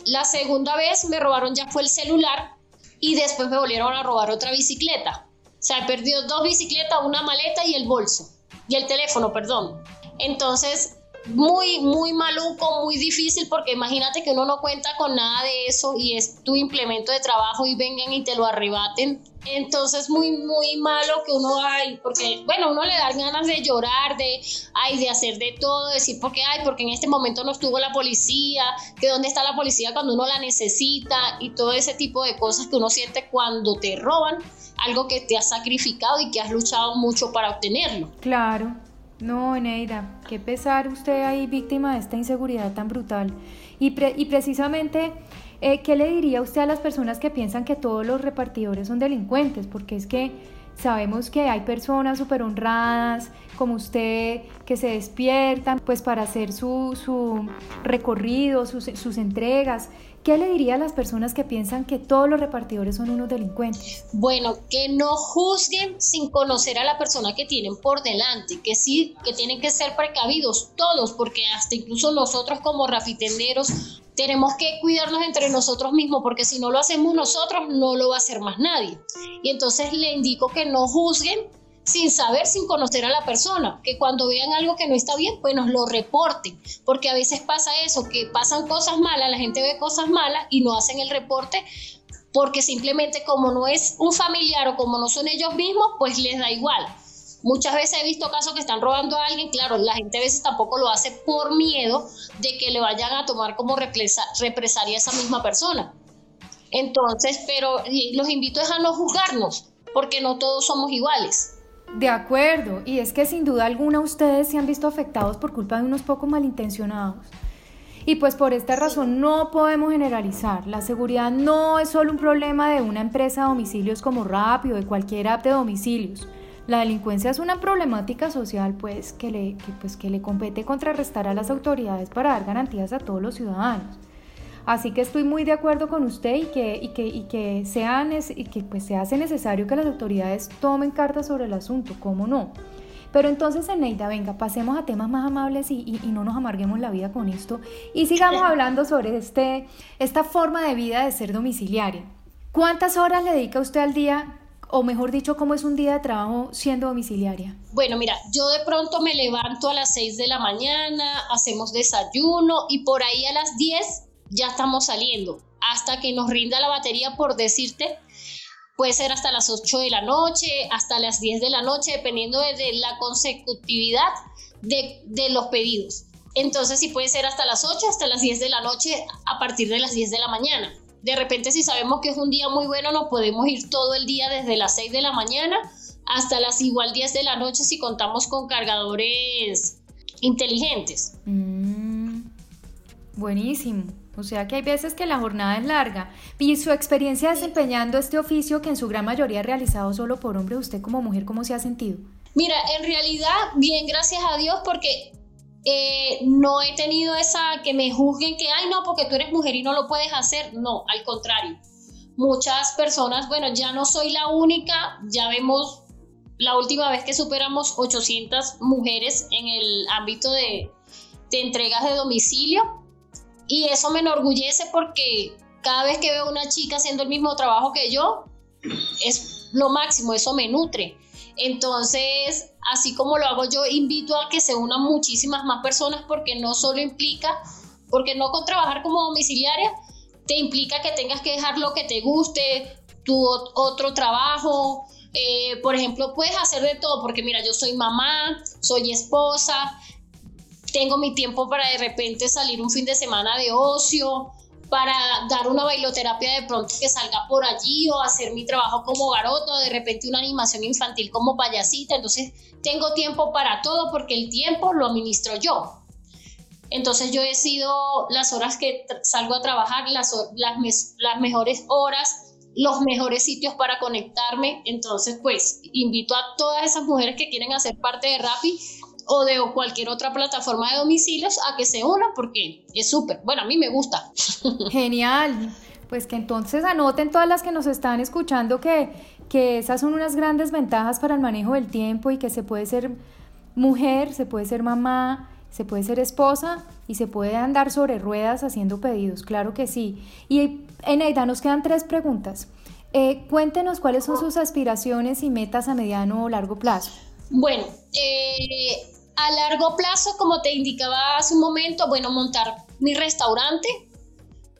La 0.05 0.25
segunda 0.25 0.75
vez 0.75 1.05
me 1.09 1.19
robaron 1.19 1.55
ya 1.55 1.67
fue 1.67 1.83
el 1.83 1.89
celular 1.89 2.51
y 2.99 3.15
después 3.15 3.49
me 3.49 3.57
volvieron 3.57 3.93
a 3.93 4.03
robar 4.03 4.29
otra 4.31 4.51
bicicleta. 4.51 5.27
O 5.45 5.61
sea, 5.61 5.79
he 5.79 5.87
perdido 5.87 6.27
dos 6.27 6.43
bicicletas, 6.43 6.99
una 7.03 7.23
maleta 7.23 7.65
y 7.65 7.75
el 7.75 7.87
bolso. 7.87 8.29
Y 8.67 8.75
el 8.75 8.87
teléfono, 8.87 9.31
perdón. 9.31 9.81
Entonces, 10.19 10.96
muy, 11.25 11.79
muy 11.79 12.13
maluco, 12.13 12.83
muy 12.83 12.97
difícil, 12.97 13.47
porque 13.49 13.73
imagínate 13.73 14.23
que 14.23 14.31
uno 14.31 14.45
no 14.45 14.59
cuenta 14.59 14.89
con 14.97 15.15
nada 15.15 15.43
de 15.43 15.67
eso 15.67 15.95
y 15.97 16.15
es 16.15 16.43
tu 16.43 16.55
implemento 16.55 17.11
de 17.11 17.19
trabajo 17.19 17.65
y 17.65 17.75
vengan 17.75 18.13
y 18.13 18.23
te 18.23 18.35
lo 18.35 18.45
arrebaten. 18.45 19.21
Entonces, 19.45 20.09
muy, 20.09 20.31
muy 20.31 20.75
malo 20.77 21.23
que 21.25 21.31
uno 21.31 21.63
hay, 21.63 21.97
porque, 21.97 22.43
bueno, 22.45 22.71
uno 22.71 22.83
le 22.83 22.93
da 22.93 23.11
ganas 23.13 23.47
de 23.47 23.61
llorar, 23.61 24.17
de, 24.17 24.41
ay, 24.73 24.97
de 24.97 25.09
hacer 25.09 25.37
de 25.37 25.55
todo, 25.59 25.89
decir, 25.89 26.17
porque, 26.19 26.41
ay, 26.43 26.61
porque 26.65 26.83
en 26.83 26.89
este 26.89 27.07
momento 27.07 27.43
no 27.43 27.51
estuvo 27.51 27.79
la 27.79 27.91
policía, 27.93 28.63
que 28.99 29.07
dónde 29.07 29.29
está 29.29 29.43
la 29.43 29.55
policía 29.55 29.93
cuando 29.93 30.15
uno 30.15 30.25
la 30.25 30.39
necesita 30.39 31.37
y 31.39 31.51
todo 31.51 31.71
ese 31.71 31.93
tipo 31.93 32.23
de 32.23 32.35
cosas 32.37 32.67
que 32.67 32.75
uno 32.75 32.89
siente 32.89 33.29
cuando 33.29 33.75
te 33.75 33.95
roban 33.95 34.37
algo 34.85 35.07
que 35.07 35.21
te 35.21 35.37
has 35.37 35.49
sacrificado 35.49 36.19
y 36.19 36.29
que 36.31 36.41
has 36.41 36.51
luchado 36.51 36.95
mucho 36.95 37.31
para 37.31 37.51
obtenerlo. 37.51 38.11
Claro. 38.19 38.75
No, 39.19 39.55
Eneida, 39.55 40.19
qué 40.27 40.39
pesar 40.39 40.87
usted 40.89 41.23
ahí 41.23 41.47
víctima 41.47 41.93
de 41.93 41.99
esta 41.99 42.17
inseguridad 42.17 42.73
tan 42.73 42.87
brutal. 42.87 43.33
Y, 43.79 43.95
y 44.15 44.25
precisamente, 44.25 45.11
eh, 45.59 45.81
¿qué 45.81 45.95
le 45.95 46.07
diría 46.11 46.41
usted 46.41 46.61
a 46.61 46.65
las 46.67 46.79
personas 46.79 47.17
que 47.17 47.31
piensan 47.31 47.65
que 47.65 47.75
todos 47.75 48.05
los 48.05 48.21
repartidores 48.21 48.87
son 48.87 48.99
delincuentes? 48.99 49.65
Porque 49.65 49.95
es 49.95 50.05
que 50.05 50.31
sabemos 50.75 51.31
que 51.31 51.49
hay 51.49 51.61
personas 51.61 52.19
súper 52.19 52.43
honradas 52.43 53.31
como 53.57 53.75
usted 53.75 54.43
que 54.65 54.77
se 54.77 54.87
despiertan 54.87 55.79
pues 55.79 56.01
para 56.01 56.21
hacer 56.21 56.53
su, 56.53 56.97
su 57.03 57.47
recorrido, 57.83 58.65
sus, 58.65 58.85
sus 58.85 59.17
entregas 59.17 59.89
¿Qué 60.27 60.37
le 60.37 60.51
diría 60.51 60.75
a 60.75 60.77
las 60.77 60.91
personas 60.91 61.33
que 61.33 61.45
piensan 61.45 61.85
que 61.85 61.99
todos 61.99 62.27
los 62.27 62.37
repartidores 62.37 62.97
son 62.97 63.09
unos 63.09 63.29
delincuentes? 63.29 64.03
Bueno, 64.11 64.57
que 64.69 64.89
no 64.89 65.15
juzguen 65.15 66.01
sin 66.01 66.29
conocer 66.29 66.77
a 66.77 66.83
la 66.83 66.97
persona 66.97 67.33
que 67.33 67.45
tienen 67.45 67.77
por 67.77 68.03
delante, 68.03 68.59
que 68.61 68.75
sí, 68.75 69.15
que 69.23 69.31
tienen 69.31 69.61
que 69.61 69.71
ser 69.71 69.95
precavidos 69.95 70.71
todos, 70.75 71.13
porque 71.13 71.45
hasta 71.55 71.75
incluso 71.75 72.11
nosotros 72.11 72.59
como 72.59 72.87
rafitenderos 72.87 74.01
tenemos 74.15 74.55
que 74.55 74.79
cuidarnos 74.81 75.21
entre 75.21 75.49
nosotros 75.49 75.93
mismos, 75.93 76.19
porque 76.23 76.43
si 76.43 76.59
no 76.59 76.71
lo 76.71 76.79
hacemos 76.79 77.13
nosotros, 77.13 77.69
no 77.69 77.95
lo 77.95 78.09
va 78.09 78.15
a 78.15 78.17
hacer 78.17 78.41
más 78.41 78.59
nadie. 78.59 78.99
Y 79.43 79.51
entonces 79.51 79.93
le 79.93 80.11
indico 80.11 80.49
que 80.49 80.65
no 80.65 80.89
juzguen 80.89 81.39
sin 81.87 82.11
saber, 82.11 82.45
sin 82.45 82.67
conocer 82.67 83.05
a 83.05 83.09
la 83.09 83.23
persona, 83.23 83.79
que 83.81 83.97
cuando 83.97 84.27
vean 84.27 84.51
algo 84.51 84.75
que 84.75 84.87
no 84.87 84.95
está 84.95 85.15
bien, 85.15 85.39
pues 85.39 85.55
nos 85.55 85.67
lo 85.67 85.85
reporten, 85.85 86.61
porque 86.83 87.09
a 87.09 87.13
veces 87.13 87.39
pasa 87.39 87.71
eso, 87.85 88.03
que 88.09 88.25
pasan 88.25 88.67
cosas 88.67 88.97
malas, 88.97 89.31
la 89.31 89.37
gente 89.37 89.61
ve 89.61 89.77
cosas 89.79 90.09
malas 90.09 90.47
y 90.49 90.61
no 90.61 90.77
hacen 90.77 90.99
el 90.99 91.09
reporte 91.09 91.63
porque 92.33 92.61
simplemente 92.61 93.23
como 93.23 93.51
no 93.51 93.67
es 93.67 93.95
un 93.99 94.11
familiar 94.11 94.67
o 94.67 94.75
como 94.75 94.99
no 94.99 95.07
son 95.07 95.29
ellos 95.29 95.55
mismos, 95.55 95.87
pues 95.97 96.19
les 96.19 96.37
da 96.37 96.51
igual. 96.51 96.85
Muchas 97.41 97.73
veces 97.73 97.99
he 98.01 98.03
visto 98.03 98.29
casos 98.29 98.53
que 98.53 98.59
están 98.59 98.81
robando 98.81 99.17
a 99.17 99.25
alguien, 99.25 99.49
claro, 99.49 99.77
la 99.77 99.93
gente 99.93 100.17
a 100.17 100.21
veces 100.21 100.43
tampoco 100.43 100.77
lo 100.77 100.89
hace 100.89 101.11
por 101.25 101.55
miedo 101.55 102.05
de 102.39 102.57
que 102.57 102.69
le 102.69 102.81
vayan 102.81 103.13
a 103.13 103.25
tomar 103.25 103.55
como 103.55 103.77
represalia 103.77 104.95
a 104.95 104.97
esa 104.97 105.13
misma 105.13 105.41
persona. 105.41 105.93
Entonces, 106.71 107.39
pero 107.47 107.77
los 108.13 108.29
invito 108.29 108.59
a 108.59 108.79
no 108.79 108.93
juzgarnos, 108.93 109.69
porque 109.93 110.19
no 110.19 110.37
todos 110.37 110.65
somos 110.65 110.91
iguales. 110.91 111.53
De 111.95 112.09
acuerdo, 112.09 112.81
y 112.85 112.99
es 112.99 113.13
que 113.13 113.25
sin 113.25 113.43
duda 113.43 113.65
alguna 113.65 113.99
ustedes 113.99 114.49
se 114.49 114.57
han 114.57 114.67
visto 114.67 114.87
afectados 114.87 115.37
por 115.37 115.53
culpa 115.53 115.77
de 115.77 115.85
unos 115.85 116.03
pocos 116.03 116.29
malintencionados. 116.29 117.15
Y 118.05 118.15
pues 118.15 118.35
por 118.35 118.53
esta 118.53 118.75
razón 118.75 119.19
no 119.19 119.51
podemos 119.51 119.91
generalizar. 119.91 120.65
La 120.67 120.81
seguridad 120.81 121.31
no 121.31 121.79
es 121.79 121.89
solo 121.89 122.11
un 122.11 122.17
problema 122.17 122.71
de 122.71 122.81
una 122.81 123.01
empresa 123.01 123.41
de 123.41 123.47
domicilios 123.47 124.01
como 124.01 124.23
Rappi 124.23 124.71
o 124.71 124.75
de 124.75 124.85
cualquier 124.85 125.27
app 125.27 125.43
de 125.43 125.49
domicilios. 125.49 126.27
La 126.67 126.79
delincuencia 126.79 127.31
es 127.31 127.39
una 127.39 127.59
problemática 127.59 128.29
social 128.29 128.73
pues 128.73 129.13
que 129.13 129.31
le, 129.31 129.57
pues, 129.81 129.97
que 129.97 130.09
le 130.09 130.21
compete 130.21 130.65
contrarrestar 130.65 131.27
a 131.27 131.33
las 131.33 131.49
autoridades 131.49 132.09
para 132.09 132.31
dar 132.31 132.45
garantías 132.45 132.93
a 132.93 132.99
todos 132.99 133.21
los 133.21 133.35
ciudadanos. 133.35 133.97
Así 134.67 134.91
que 134.91 134.99
estoy 134.99 135.23
muy 135.23 135.45
de 135.45 135.53
acuerdo 135.53 135.87
con 135.87 136.03
usted 136.03 136.35
y 136.35 136.45
que, 136.47 136.75
y 136.75 136.89
que, 136.89 137.07
y 137.07 137.21
que, 137.21 137.63
y 138.35 138.43
que 138.43 138.63
pues 138.63 138.83
se 138.85 138.97
hace 138.97 139.17
necesario 139.17 139.65
que 139.65 139.77
las 139.77 139.85
autoridades 139.85 140.49
tomen 140.59 140.91
cartas 140.91 141.27
sobre 141.27 141.45
el 141.45 141.53
asunto, 141.53 141.95
¿cómo 142.01 142.27
no? 142.27 142.51
Pero 143.13 143.29
entonces, 143.29 143.69
Eneida, 143.69 144.09
venga, 144.09 144.37
pasemos 144.37 144.77
a 144.77 144.85
temas 144.85 145.07
más 145.07 145.25
amables 145.25 145.71
y, 145.71 145.97
y, 146.03 146.07
no 146.07 146.25
nos 146.25 146.35
amarguemos 146.35 146.81
la 146.81 146.91
vida 146.91 147.13
con 147.13 147.29
esto 147.29 147.61
y 147.93 148.07
sigamos 148.07 148.41
hablando 148.41 148.83
sobre 148.83 149.15
este, 149.15 149.69
esta 149.99 150.25
forma 150.25 150.67
de 150.67 150.75
vida 150.75 151.05
de 151.05 151.13
ser 151.13 151.31
domiciliaria. 151.31 152.03
¿Cuántas 152.51 152.97
horas 152.97 153.23
le 153.23 153.31
dedica 153.31 153.61
usted 153.61 153.79
al 153.79 153.93
día 153.93 154.37
o 154.69 154.83
mejor 154.83 155.11
dicho, 155.11 155.37
¿cómo 155.37 155.53
es 155.53 155.63
un 155.63 155.77
día 155.77 155.93
de 155.93 155.99
trabajo 156.01 156.49
siendo 156.51 156.87
domiciliaria? 156.87 157.55
Bueno, 157.71 157.95
mira, 157.95 158.15
yo 158.33 158.49
de 158.49 158.65
pronto 158.65 158.99
me 158.99 159.13
levanto 159.13 159.69
a 159.69 159.73
las 159.73 159.93
6 159.93 160.17
de 160.17 160.27
la 160.27 160.39
mañana, 160.39 161.21
hacemos 161.31 161.71
desayuno 161.71 162.65
y 162.67 162.83
por 162.83 163.01
ahí 163.01 163.25
a 163.27 163.31
las 163.31 163.55
10 163.55 164.06
ya 164.29 164.47
estamos 164.47 164.85
saliendo. 164.85 165.39
Hasta 165.61 165.99
que 165.99 166.13
nos 166.13 166.29
rinda 166.29 166.59
la 166.59 166.67
batería, 166.67 167.15
por 167.15 167.35
decirte, 167.35 167.97
puede 168.75 168.93
ser 168.93 169.11
hasta 169.11 169.31
las 169.31 169.49
8 169.49 169.79
de 169.79 169.89
la 169.89 170.01
noche, 170.01 170.47
hasta 170.71 170.99
las 170.99 171.19
10 171.19 171.41
de 171.41 171.49
la 171.49 171.61
noche, 171.61 171.91
dependiendo 171.91 172.39
de, 172.39 172.73
la 172.73 172.97
consecutividad 172.99 174.09
de, 174.61 175.29
los 175.31 175.47
pedidos. 175.47 176.05
Entonces, 176.35 176.79
sí 176.79 176.89
puede 176.89 177.09
ser 177.09 177.25
hasta 177.25 177.45
las 177.45 177.65
8, 177.65 177.87
hasta 177.89 178.07
las 178.07 178.21
10 178.21 178.39
de 178.39 178.49
la 178.49 178.61
noche, 178.61 179.05
a 179.25 179.39
partir 179.39 179.69
de 179.69 179.79
las 179.79 179.93
10 179.93 180.11
de 180.11 180.19
la 180.19 180.27
mañana. 180.27 180.73
De 181.01 181.15
repente, 181.15 181.51
si 181.51 181.63
sabemos 181.63 181.99
que 182.01 182.09
es 182.09 182.17
un 182.17 182.29
día 182.29 182.49
muy 182.49 182.67
bueno, 182.67 182.91
nos 182.91 183.07
podemos 183.07 183.47
ir 183.47 183.69
todo 183.69 183.95
el 183.95 184.05
día 184.05 184.29
desde 184.29 184.57
las 184.57 184.75
6 184.75 184.91
de 184.91 185.01
la 185.01 185.11
mañana 185.11 185.57
hasta 186.07 186.39
las 186.39 186.61
igual 186.61 186.93
10 186.93 187.13
de 187.13 187.23
la 187.23 187.35
noche 187.35 187.63
si 187.63 187.79
contamos 187.79 188.27
con 188.27 188.47
cargadores 188.47 189.79
inteligentes. 190.21 191.13
Mm, 191.25 191.56
buenísimo. 193.17 193.83
O 194.17 194.23
sea 194.23 194.47
que 194.47 194.55
hay 194.55 194.61
veces 194.63 194.95
que 194.95 195.05
la 195.05 195.19
jornada 195.19 195.57
es 195.57 195.65
larga. 195.65 196.11
Y 196.39 196.55
su 196.55 196.71
experiencia 196.71 197.29
desempeñando 197.29 197.99
este 197.99 198.17
oficio 198.17 198.61
que 198.61 198.69
en 198.69 198.77
su 198.77 198.87
gran 198.87 199.05
mayoría 199.05 199.41
es 199.41 199.45
realizado 199.45 199.93
solo 199.93 200.19
por 200.19 200.37
hombre, 200.37 200.57
¿usted 200.57 200.81
como 200.81 201.01
mujer 201.03 201.23
cómo 201.23 201.43
se 201.43 201.53
ha 201.53 201.59
sentido? 201.59 201.99
Mira, 202.33 202.55
en 202.77 202.85
realidad, 202.85 203.35
bien, 203.55 203.85
gracias 203.85 204.21
a 204.27 204.37
Dios, 204.37 204.55
porque 204.65 205.11
eh, 205.65 206.19
no 206.23 206.61
he 206.61 206.75
tenido 206.75 207.15
esa 207.15 207.61
que 207.63 207.75
me 207.75 207.91
juzguen 207.91 208.37
que, 208.37 208.49
ay, 208.49 208.69
no, 208.71 208.83
porque 208.83 209.05
tú 209.05 209.15
eres 209.15 209.31
mujer 209.31 209.53
y 209.55 209.61
no 209.61 209.73
lo 209.73 209.87
puedes 209.87 210.11
hacer. 210.11 210.53
No, 210.53 210.83
al 210.87 211.03
contrario. 211.03 211.59
Muchas 212.15 212.71
personas, 212.71 213.27
bueno, 213.27 213.53
ya 213.53 213.71
no 213.71 213.85
soy 213.85 214.11
la 214.11 214.29
única, 214.29 214.99
ya 215.11 215.29
vemos 215.29 215.83
la 216.39 216.57
última 216.57 216.89
vez 216.89 217.03
que 217.03 217.13
superamos 217.13 217.75
800 217.77 218.61
mujeres 218.61 219.27
en 219.29 219.47
el 219.47 219.87
ámbito 219.89 220.31
de, 220.31 220.71
de 221.29 221.41
entregas 221.41 221.83
de 221.83 221.95
domicilio 221.95 222.86
y 223.47 223.65
eso 223.65 223.91
me 223.91 223.99
enorgullece 223.99 224.65
porque 224.71 225.35
cada 225.61 225.83
vez 225.83 225.97
que 225.99 226.11
veo 226.11 226.29
una 226.29 226.47
chica 226.49 226.77
haciendo 226.77 227.03
el 227.03 227.09
mismo 227.09 227.35
trabajo 227.35 227.73
que 227.73 227.91
yo, 227.91 228.25
es 229.03 229.49
lo 229.53 229.69
máximo, 229.69 230.13
eso 230.13 230.33
me 230.33 230.47
nutre. 230.47 230.97
Entonces, 231.37 232.51
así 232.71 232.95
como 232.95 233.17
lo 233.17 233.25
hago 233.25 233.45
yo, 233.49 233.65
invito 233.65 234.19
a 234.19 234.29
que 234.29 234.41
se 234.41 234.55
unan 234.55 234.81
muchísimas 234.81 235.43
más 235.45 235.61
personas 235.61 236.03
porque 236.07 236.35
no 236.35 236.53
solo 236.53 236.79
implica, 236.79 237.41
porque 237.89 238.15
no 238.15 238.31
con 238.31 238.45
trabajar 238.45 238.81
como 238.81 239.03
domiciliaria, 239.05 239.71
te 240.25 240.37
implica 240.37 240.81
que 240.81 240.91
tengas 240.91 241.21
que 241.21 241.31
dejar 241.31 241.57
lo 241.57 241.73
que 241.73 241.83
te 241.85 242.01
guste, 242.01 242.77
tu 243.03 243.25
otro 243.25 243.93
trabajo. 243.93 244.85
Eh, 245.13 245.57
por 245.63 245.75
ejemplo, 245.75 246.13
puedes 246.13 246.35
hacer 246.37 246.61
de 246.61 246.75
todo, 246.75 247.01
porque 247.01 247.23
mira, 247.23 247.43
yo 247.45 247.53
soy 247.53 247.73
mamá, 247.73 248.43
soy 248.61 248.91
esposa, 248.91 249.79
tengo 250.71 250.97
mi 250.97 251.15
tiempo 251.15 251.49
para 251.49 251.69
de 251.69 251.77
repente 251.77 252.27
salir 252.29 252.61
un 252.61 252.69
fin 252.69 252.85
de 252.85 252.95
semana 252.95 253.37
de 253.37 253.51
ocio, 253.51 254.31
para 254.69 254.93
dar 255.29 255.47
una 255.47 255.63
bailoterapia 255.63 256.41
de 256.41 256.47
pronto 256.47 256.73
que 256.79 256.89
salga 256.89 257.25
por 257.29 257.45
allí 257.45 257.89
o 257.89 258.01
hacer 258.01 258.33
mi 258.33 258.45
trabajo 258.45 258.83
como 258.83 259.09
garoto, 259.09 259.57
de 259.59 259.69
repente 259.69 260.09
una 260.09 260.19
animación 260.19 260.63
infantil 260.63 261.09
como 261.09 261.37
payasita. 261.37 261.95
Entonces 261.95 262.33
tengo 262.61 262.93
tiempo 262.93 263.31
para 263.31 263.61
todo 263.61 263.91
porque 263.91 264.13
el 264.13 264.29
tiempo 264.29 264.73
lo 264.73 264.87
administro 264.87 265.35
yo. 265.37 265.73
Entonces 266.69 267.11
yo 267.11 267.21
he 267.21 267.33
sido 267.33 267.71
las 268.09 268.33
horas 268.33 268.57
que 268.57 268.85
salgo 269.03 269.35
a 269.35 269.41
trabajar, 269.41 269.89
las, 269.89 270.13
las, 270.35 270.95
las 270.97 271.21
mejores 271.21 271.63
horas, 271.69 272.33
los 272.55 272.81
mejores 272.81 273.23
sitios 273.23 273.53
para 273.55 273.79
conectarme. 273.79 274.63
Entonces 274.65 275.19
pues 275.21 275.61
invito 275.71 276.13
a 276.13 276.35
todas 276.37 276.65
esas 276.65 276.83
mujeres 276.83 277.15
que 277.15 277.29
quieren 277.29 277.53
hacer 277.53 277.79
parte 277.79 278.07
de 278.07 278.17
Rappi 278.17 278.59
o 279.07 279.25
de 279.25 279.35
cualquier 279.53 279.89
otra 279.89 280.13
plataforma 280.13 280.71
de 280.71 280.77
domicilios 280.77 281.37
a 281.49 281.55
que 281.57 281.65
se 281.65 281.83
una 281.83 282.07
porque 282.15 282.65
es 282.73 282.89
súper. 282.89 283.21
Bueno, 283.23 283.43
a 283.43 283.45
mí 283.45 283.57
me 283.57 283.69
gusta. 283.69 284.11
Genial. 284.69 285.53
Pues 285.89 286.05
que 286.05 286.17
entonces 286.17 286.65
anoten 286.65 287.11
todas 287.11 287.27
las 287.27 287.43
que 287.43 287.51
nos 287.51 287.65
están 287.65 287.99
escuchando 288.01 288.59
que, 288.59 288.89
que 289.29 289.57
esas 289.57 289.81
son 289.81 289.93
unas 289.93 290.15
grandes 290.15 290.51
ventajas 290.51 290.99
para 290.99 291.15
el 291.15 291.21
manejo 291.21 291.53
del 291.53 291.67
tiempo 291.67 292.11
y 292.11 292.17
que 292.17 292.29
se 292.29 292.43
puede 292.43 292.65
ser 292.65 292.91
mujer, 293.55 294.13
se 294.13 294.25
puede 294.25 294.45
ser 294.45 294.63
mamá, 294.63 295.29
se 295.49 295.65
puede 295.65 295.83
ser 295.83 295.99
esposa 295.99 296.65
y 296.87 296.95
se 296.95 297.07
puede 297.07 297.35
andar 297.35 297.71
sobre 297.71 297.99
ruedas 297.99 298.43
haciendo 298.43 298.79
pedidos, 298.81 299.23
claro 299.23 299.53
que 299.53 299.65
sí. 299.65 300.03
Y 300.29 300.61
Eneida, 300.83 301.25
nos 301.25 301.41
quedan 301.41 301.63
tres 301.63 301.83
preguntas. 301.83 302.47
Eh, 302.93 303.25
cuéntenos 303.29 303.79
cuáles 303.79 304.05
son 304.05 304.17
sus 304.17 304.37
aspiraciones 304.37 305.23
y 305.23 305.29
metas 305.29 305.67
a 305.67 305.75
mediano 305.75 306.23
o 306.23 306.29
largo 306.29 306.57
plazo. 306.57 306.91
Bueno, 307.29 307.63
eh, 307.93 308.87
a 309.17 309.31
largo 309.31 309.75
plazo, 309.75 310.15
como 310.17 310.41
te 310.41 310.53
indicaba 310.53 311.17
hace 311.17 311.33
un 311.33 311.41
momento, 311.41 311.87
bueno, 311.87 312.11
montar 312.11 312.55
mi 312.79 312.93
restaurante, 312.93 313.67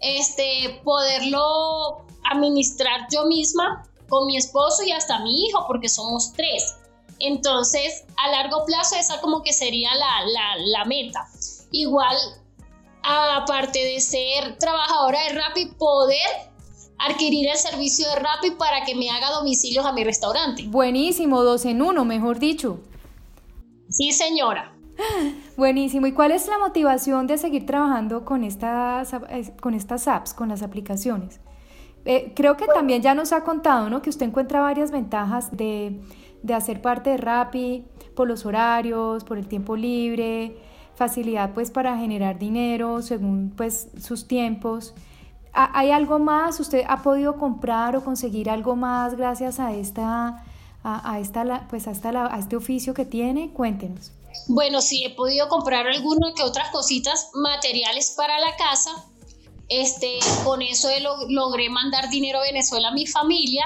este, 0.01 0.81
poderlo 0.83 2.05
administrar 2.29 3.07
yo 3.11 3.25
misma 3.25 3.83
con 4.09 4.25
mi 4.25 4.35
esposo 4.35 4.83
y 4.83 4.91
hasta 4.91 5.19
mi 5.19 5.45
hijo, 5.45 5.63
porque 5.67 5.87
somos 5.87 6.33
tres. 6.33 6.75
Entonces, 7.19 8.05
a 8.17 8.29
largo 8.31 8.65
plazo, 8.65 8.95
esa 8.95 9.21
como 9.21 9.43
que 9.43 9.53
sería 9.53 9.89
la, 9.95 10.85
meta. 10.85 11.27
Igual, 11.71 12.15
aparte 13.03 13.79
de 13.79 14.01
ser 14.01 14.57
trabajadora 14.57 15.23
de 15.23 15.29
Rappi, 15.33 15.65
poder 15.77 16.51
adquirir 16.99 17.49
el 17.49 17.57
servicio 17.57 18.07
de 18.09 18.15
Rappi 18.15 18.51
para 18.51 18.85
que 18.85 18.95
me 18.95 19.09
haga 19.09 19.31
domicilios 19.31 19.85
a 19.85 19.91
mi 19.93 20.03
restaurante. 20.03 20.63
Buenísimo, 20.67 21.43
dos 21.43 21.65
en 21.65 21.81
uno, 21.81 22.05
mejor 22.05 22.39
dicho. 22.39 22.79
Sí, 23.89 24.11
señora. 24.11 24.73
Buenísimo. 25.57 26.07
¿Y 26.07 26.11
cuál 26.11 26.31
es 26.31 26.47
la 26.47 26.57
motivación 26.57 27.27
de 27.27 27.37
seguir 27.37 27.65
trabajando 27.65 28.25
con 28.25 28.43
estas, 28.43 29.13
eh, 29.13 29.53
con 29.61 29.73
estas 29.73 30.07
apps, 30.07 30.33
con 30.33 30.49
las 30.49 30.61
aplicaciones? 30.61 31.39
Eh, 32.05 32.31
creo 32.35 32.55
que 32.55 32.67
también 32.67 33.01
ya 33.01 33.13
nos 33.13 33.33
ha 33.33 33.43
contado, 33.43 33.89
¿no? 33.89 34.01
Que 34.01 34.09
usted 34.09 34.25
encuentra 34.25 34.61
varias 34.61 34.91
ventajas 34.91 35.55
de, 35.55 35.99
de 36.41 36.53
hacer 36.53 36.81
parte 36.81 37.11
de 37.11 37.17
Rappi 37.17 37.85
por 38.15 38.27
los 38.27 38.45
horarios, 38.45 39.23
por 39.23 39.37
el 39.37 39.47
tiempo 39.47 39.75
libre, 39.75 40.57
facilidad 40.95 41.53
pues 41.53 41.69
para 41.69 41.97
generar 41.97 42.39
dinero 42.39 43.01
según 43.01 43.53
pues 43.55 43.89
sus 43.99 44.27
tiempos. 44.27 44.95
¿Hay 45.53 45.91
algo 45.91 46.19
más? 46.19 46.59
¿Usted 46.59 46.83
ha 46.87 47.01
podido 47.01 47.37
comprar 47.37 47.95
o 47.95 48.03
conseguir 48.03 48.49
algo 48.49 48.75
más 48.75 49.15
gracias 49.15 49.59
a 49.59 49.73
esta, 49.73 50.43
a, 50.87 51.19
esta, 51.19 51.67
pues 51.69 51.87
hasta 51.87 52.09
a 52.09 52.39
este 52.39 52.55
oficio 52.55 52.93
que 52.93 53.05
tiene? 53.05 53.51
Cuéntenos. 53.51 54.11
Bueno, 54.47 54.81
sí, 54.81 55.03
he 55.03 55.09
podido 55.09 55.49
comprar 55.49 55.87
algunas 55.87 56.33
que 56.33 56.43
otras 56.43 56.69
cositas, 56.71 57.29
materiales 57.33 58.13
para 58.15 58.39
la 58.39 58.55
casa. 58.55 58.91
Este, 59.69 60.19
con 60.45 60.61
eso 60.61 60.87
logré 61.27 61.69
mandar 61.69 62.09
dinero 62.09 62.39
a 62.39 62.43
Venezuela 62.43 62.89
a 62.89 62.93
mi 62.93 63.05
familia, 63.05 63.65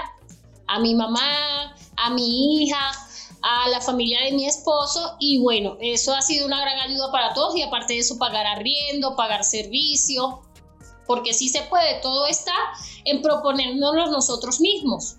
a 0.68 0.80
mi 0.80 0.96
mamá, 0.96 1.76
a 1.98 2.10
mi 2.10 2.64
hija, 2.64 2.92
a 3.42 3.70
la 3.70 3.82
familia 3.82 4.22
de 4.22 4.32
mi 4.32 4.46
esposo 4.46 5.16
y 5.20 5.40
bueno, 5.40 5.78
eso 5.82 6.14
ha 6.14 6.22
sido 6.22 6.46
una 6.46 6.62
gran 6.62 6.80
ayuda 6.80 7.12
para 7.12 7.34
todos 7.34 7.56
y 7.56 7.64
aparte 7.64 7.94
de 7.94 8.00
eso 8.00 8.18
pagar 8.18 8.46
arriendo, 8.46 9.16
pagar 9.16 9.44
servicio, 9.44 10.42
porque 11.08 11.34
sí 11.34 11.50
se 11.50 11.64
puede, 11.64 12.00
todo 12.02 12.28
está 12.28 12.54
en 13.06 13.22
proponérnoslo 13.22 14.08
nosotros 14.08 14.60
mismos. 14.60 15.18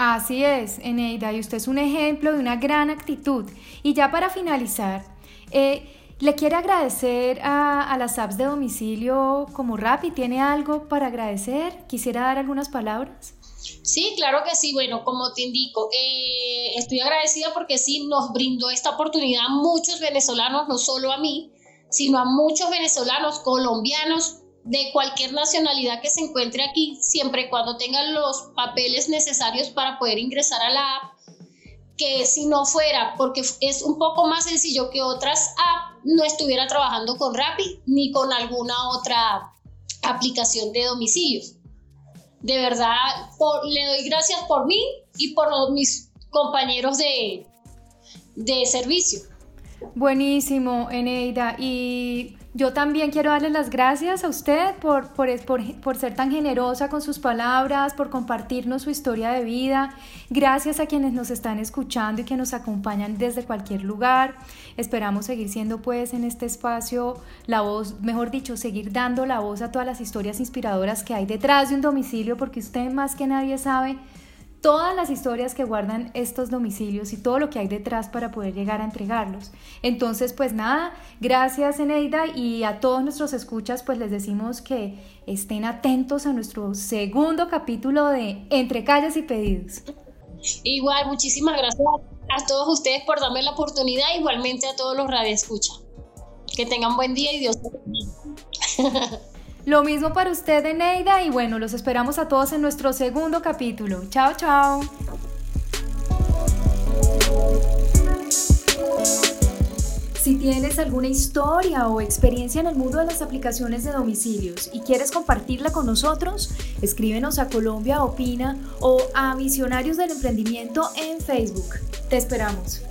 Así 0.00 0.44
es, 0.44 0.78
Eneida, 0.78 1.32
y 1.32 1.40
usted 1.40 1.56
es 1.56 1.66
un 1.66 1.76
ejemplo 1.76 2.32
de 2.32 2.38
una 2.38 2.54
gran 2.54 2.88
actitud. 2.88 3.44
Y 3.82 3.94
ya 3.94 4.12
para 4.12 4.30
finalizar, 4.30 5.04
eh, 5.50 5.92
¿le 6.20 6.36
quiere 6.36 6.54
agradecer 6.54 7.40
a, 7.42 7.96
las 7.98 8.16
apps 8.16 8.38
de 8.38 8.44
domicilio 8.44 9.46
como 9.52 9.76
Rappi? 9.76 10.12
¿Tiene 10.12 10.40
algo 10.40 10.86
para 10.86 11.08
agradecer? 11.08 11.84
¿Quisiera 11.88 12.20
dar 12.20 12.38
algunas 12.38 12.68
palabras? 12.68 13.34
Sí, 13.82 14.12
claro 14.14 14.44
que 14.48 14.54
sí. 14.54 14.72
Bueno, 14.72 15.02
como 15.02 15.32
te 15.32 15.42
indico, 15.42 15.88
eh, 15.92 16.74
estoy 16.76 17.00
agradecida 17.00 17.52
porque 17.52 17.76
sí 17.76 18.06
nos 18.06 18.32
brindó 18.32 18.70
esta 18.70 18.90
oportunidad 18.90 19.46
a 19.46 19.48
muchos 19.48 19.98
venezolanos, 19.98 20.68
no 20.68 20.78
solo 20.78 21.10
a 21.10 21.18
mí, 21.18 21.50
sino 21.90 22.20
a 22.20 22.24
muchos 22.24 22.70
venezolanos, 22.70 23.40
colombianos, 23.40 24.42
de 24.68 24.90
cualquier 24.92 25.32
nacionalidad 25.32 26.00
que 26.00 26.10
se 26.10 26.20
encuentre 26.20 26.62
aquí, 26.62 26.98
siempre 27.00 27.42
y 27.42 27.48
cuando 27.48 27.76
tengan 27.76 28.14
los 28.14 28.50
papeles 28.54 29.08
necesarios 29.08 29.70
para 29.70 29.98
poder 29.98 30.18
ingresar 30.18 30.60
a 30.62 30.70
la 30.70 30.96
app, 30.96 31.02
que 31.96 32.24
si 32.26 32.46
no 32.46 32.64
fuera, 32.64 33.14
porque 33.16 33.42
es 33.60 33.82
un 33.82 33.98
poco 33.98 34.26
más 34.26 34.44
sencillo 34.44 34.90
que 34.90 35.02
otras 35.02 35.54
apps, 35.56 36.00
no 36.04 36.22
estuviera 36.22 36.66
trabajando 36.68 37.16
con 37.16 37.34
Rappi 37.34 37.80
ni 37.86 38.12
con 38.12 38.32
alguna 38.32 38.74
otra 38.90 39.52
aplicación 40.02 40.72
de 40.72 40.84
domicilios 40.84 41.58
de 42.40 42.56
verdad 42.56 42.94
le 43.64 43.86
doy 43.86 44.08
gracias 44.08 44.40
por 44.46 44.66
mí 44.66 44.80
y 45.16 45.34
por 45.34 45.48
mis 45.72 46.10
compañeros 46.30 46.98
de, 46.98 47.46
de 48.36 48.66
servicio. 48.66 49.20
Buenísimo, 49.94 50.88
Eneida. 50.90 51.56
Y 51.58 52.36
yo 52.54 52.72
también 52.72 53.10
quiero 53.10 53.30
darle 53.30 53.50
las 53.50 53.68
gracias 53.68 54.24
a 54.24 54.28
usted 54.28 54.74
por, 54.76 55.08
por, 55.08 55.28
por, 55.80 55.96
ser 55.96 56.14
tan 56.14 56.30
generosa 56.30 56.88
con 56.88 57.02
sus 57.02 57.18
palabras, 57.18 57.92
por 57.92 58.08
compartirnos 58.08 58.82
su 58.82 58.90
historia 58.90 59.30
de 59.30 59.44
vida. 59.44 59.94
Gracias 60.30 60.80
a 60.80 60.86
quienes 60.86 61.12
nos 61.12 61.30
están 61.30 61.58
escuchando 61.58 62.22
y 62.22 62.24
que 62.24 62.36
nos 62.36 62.54
acompañan 62.54 63.18
desde 63.18 63.44
cualquier 63.44 63.82
lugar. 63.82 64.34
Esperamos 64.78 65.26
seguir 65.26 65.50
siendo 65.50 65.82
pues 65.82 66.14
en 66.14 66.24
este 66.24 66.46
espacio 66.46 67.18
la 67.46 67.60
voz, 67.60 68.00
mejor 68.00 68.30
dicho, 68.30 68.56
seguir 68.56 68.92
dando 68.92 69.26
la 69.26 69.40
voz 69.40 69.60
a 69.60 69.70
todas 69.70 69.86
las 69.86 70.00
historias 70.00 70.40
inspiradoras 70.40 71.04
que 71.04 71.14
hay 71.14 71.26
detrás 71.26 71.68
de 71.68 71.74
un 71.74 71.82
domicilio, 71.82 72.38
porque 72.38 72.60
usted 72.60 72.90
más 72.90 73.14
que 73.14 73.26
nadie 73.26 73.58
sabe 73.58 73.98
todas 74.60 74.94
las 74.96 75.10
historias 75.10 75.54
que 75.54 75.64
guardan 75.64 76.10
estos 76.14 76.50
domicilios 76.50 77.12
y 77.12 77.16
todo 77.16 77.38
lo 77.38 77.50
que 77.50 77.58
hay 77.58 77.68
detrás 77.68 78.08
para 78.08 78.30
poder 78.30 78.54
llegar 78.54 78.80
a 78.80 78.84
entregarlos. 78.84 79.50
Entonces, 79.82 80.32
pues 80.32 80.52
nada, 80.52 80.94
gracias 81.20 81.78
Eneida 81.78 82.26
y 82.26 82.64
a 82.64 82.80
todos 82.80 83.02
nuestros 83.02 83.32
escuchas, 83.32 83.82
pues 83.82 83.98
les 83.98 84.10
decimos 84.10 84.60
que 84.60 84.98
estén 85.26 85.64
atentos 85.64 86.26
a 86.26 86.32
nuestro 86.32 86.74
segundo 86.74 87.48
capítulo 87.48 88.06
de 88.06 88.46
Entre 88.50 88.84
calles 88.84 89.16
y 89.16 89.22
pedidos. 89.22 89.82
Igual, 90.62 91.06
muchísimas 91.06 91.56
gracias 91.56 91.86
a 92.30 92.46
todos 92.46 92.78
ustedes 92.78 93.02
por 93.04 93.20
darme 93.20 93.42
la 93.42 93.52
oportunidad, 93.52 94.06
igualmente 94.16 94.66
a 94.68 94.76
todos 94.76 94.96
los 94.96 95.08
radioescuchas. 95.08 95.80
Que 96.56 96.66
tengan 96.66 96.96
buen 96.96 97.14
día 97.14 97.32
y 97.32 97.38
Dios 97.38 97.56
Lo 99.68 99.84
mismo 99.84 100.14
para 100.14 100.30
usted, 100.30 100.64
Eneida, 100.64 101.22
y 101.22 101.28
bueno, 101.28 101.58
los 101.58 101.74
esperamos 101.74 102.18
a 102.18 102.26
todos 102.26 102.54
en 102.54 102.62
nuestro 102.62 102.94
segundo 102.94 103.42
capítulo. 103.42 104.00
Chao, 104.08 104.32
chao. 104.34 104.80
Si 110.22 110.36
tienes 110.36 110.78
alguna 110.78 111.08
historia 111.08 111.86
o 111.88 112.00
experiencia 112.00 112.62
en 112.62 112.68
el 112.68 112.76
mundo 112.76 112.96
de 112.96 113.04
las 113.04 113.20
aplicaciones 113.20 113.84
de 113.84 113.92
domicilios 113.92 114.70
y 114.72 114.80
quieres 114.80 115.10
compartirla 115.10 115.70
con 115.70 115.84
nosotros, 115.84 116.50
escríbenos 116.80 117.38
a 117.38 117.50
Colombia 117.50 118.02
Opina 118.02 118.56
o 118.80 119.02
a 119.12 119.34
Visionarios 119.34 119.98
del 119.98 120.12
Emprendimiento 120.12 120.88
en 120.96 121.20
Facebook. 121.20 121.74
Te 122.08 122.16
esperamos. 122.16 122.87